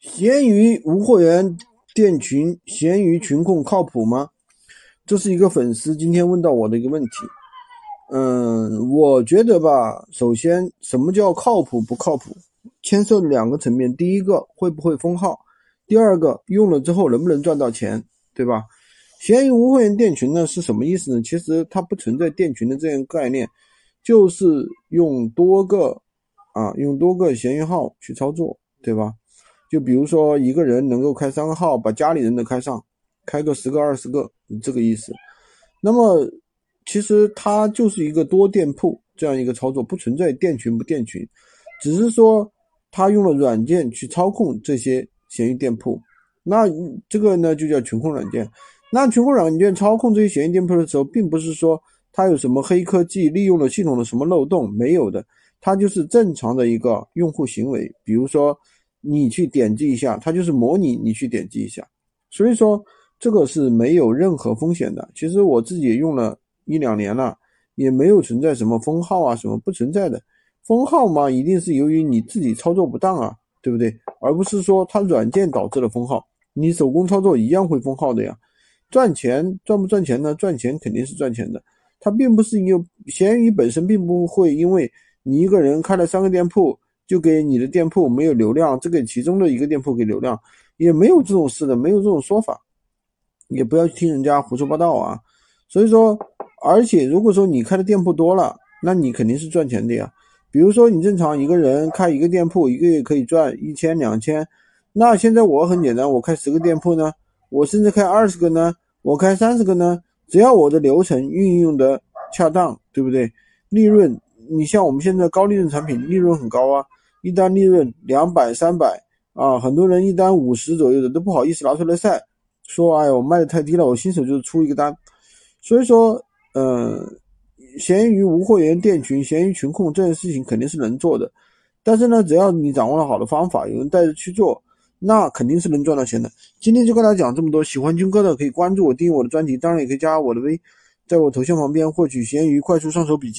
[0.00, 1.58] 闲鱼无货源
[1.94, 4.30] 店群，闲鱼群控靠谱吗？
[5.04, 7.10] 这是一个粉丝今天问到我的一个问题。
[8.10, 12.34] 嗯，我觉得吧，首先什么叫靠谱不靠谱，
[12.80, 13.94] 牵涉两个层面。
[13.94, 15.38] 第一个会不会封号，
[15.86, 18.64] 第二个用了之后能不能赚到钱，对吧？
[19.20, 21.22] 闲鱼无货源店群呢是什么意思呢？
[21.22, 23.46] 其实它不存在店群的这样概念，
[24.02, 26.00] 就是用多个
[26.54, 29.12] 啊，用多个闲鱼号去操作，对吧？
[29.70, 32.84] 就比如说一个人能够开三个号，把家里人都开上，
[33.24, 34.28] 开个十个二十个，
[34.60, 35.12] 这个意思。
[35.80, 36.28] 那么
[36.86, 41.24] 其实它就是一个多店铺这样一个操作，不存在店群不店群，
[41.80, 42.50] 只是说
[42.90, 46.00] 他用了软件去操控这些闲鱼店铺。
[46.42, 46.64] 那
[47.08, 48.50] 这个呢就叫群控软件。
[48.90, 51.80] 那群控软件操控这些闲鱼店铺的时候，并不是说
[52.12, 55.24] 它有什么黑科技，利用了系统的什么漏洞，没有的，
[55.60, 58.58] 它就是正常的一个用户行为，比如说。
[59.00, 61.86] 你去点击一下，它就是模拟你去点击一下，
[62.30, 62.82] 所以说
[63.18, 65.10] 这个是没有任何风险的。
[65.14, 67.36] 其实我自己用了一两年了，
[67.74, 70.20] 也没有存在什么封号啊什么不存在的。
[70.62, 73.94] 封号嘛，一定是由于你自己操作不当啊，对不对？
[74.20, 78.36] 而不是说它软件导致了封号，你手工操作一样会封号的呀。
[78.90, 80.34] 赚钱赚不赚钱呢？
[80.34, 81.62] 赚钱肯定是赚钱的，
[82.00, 84.90] 它并不是因为闲鱼本身并不会因为
[85.22, 86.78] 你一个人开了三个店铺。
[87.10, 90.38] 就给你的店铺没有流量，只给其中的一个店铺给流量，
[90.76, 92.56] 也没有这种事的，没有这种说法，
[93.48, 95.18] 也不要去听人家胡说八道啊。
[95.68, 96.16] 所以说，
[96.62, 100.08] 而且如果说你开的店铺多了，那你肯定是赚钱的呀。
[100.52, 104.46] 比如说你正常一个人开一个店铺，一个月可以赚一千两千，
[104.92, 107.10] 那现在我很简单，我开十个店铺呢，
[107.48, 112.00] 我甚至开二十个呢，我开三十个呢，只要我的流程运用的
[112.32, 113.32] 恰当，对不对？
[113.68, 114.16] 利润，
[114.48, 116.86] 你像我们现在高利润产品，利润很高啊。
[117.22, 122.20] 一单利润两百三百啊，很多人一单五十左右的都不好意思拿出来晒，
[122.66, 124.94] 说哎我卖的太低了，我新手就出一个单。
[125.60, 126.18] 所以说，
[126.54, 126.98] 嗯，
[127.78, 131.30] 闲鱼无货源店群、闲鱼群控这件事情肯定是能做的，
[131.82, 134.62] 但是呢，只要你掌握了好的方法，有人带着去做，
[134.98, 136.30] 那肯定是能赚到钱的。
[136.60, 140.58] 今天就跟大家讲这么多，喜欢军哥的可以关注我、订阅我的专辑，当然也可以加我的微，
[141.06, 143.28] 在我头像旁边获取闲鱼快速上手笔记。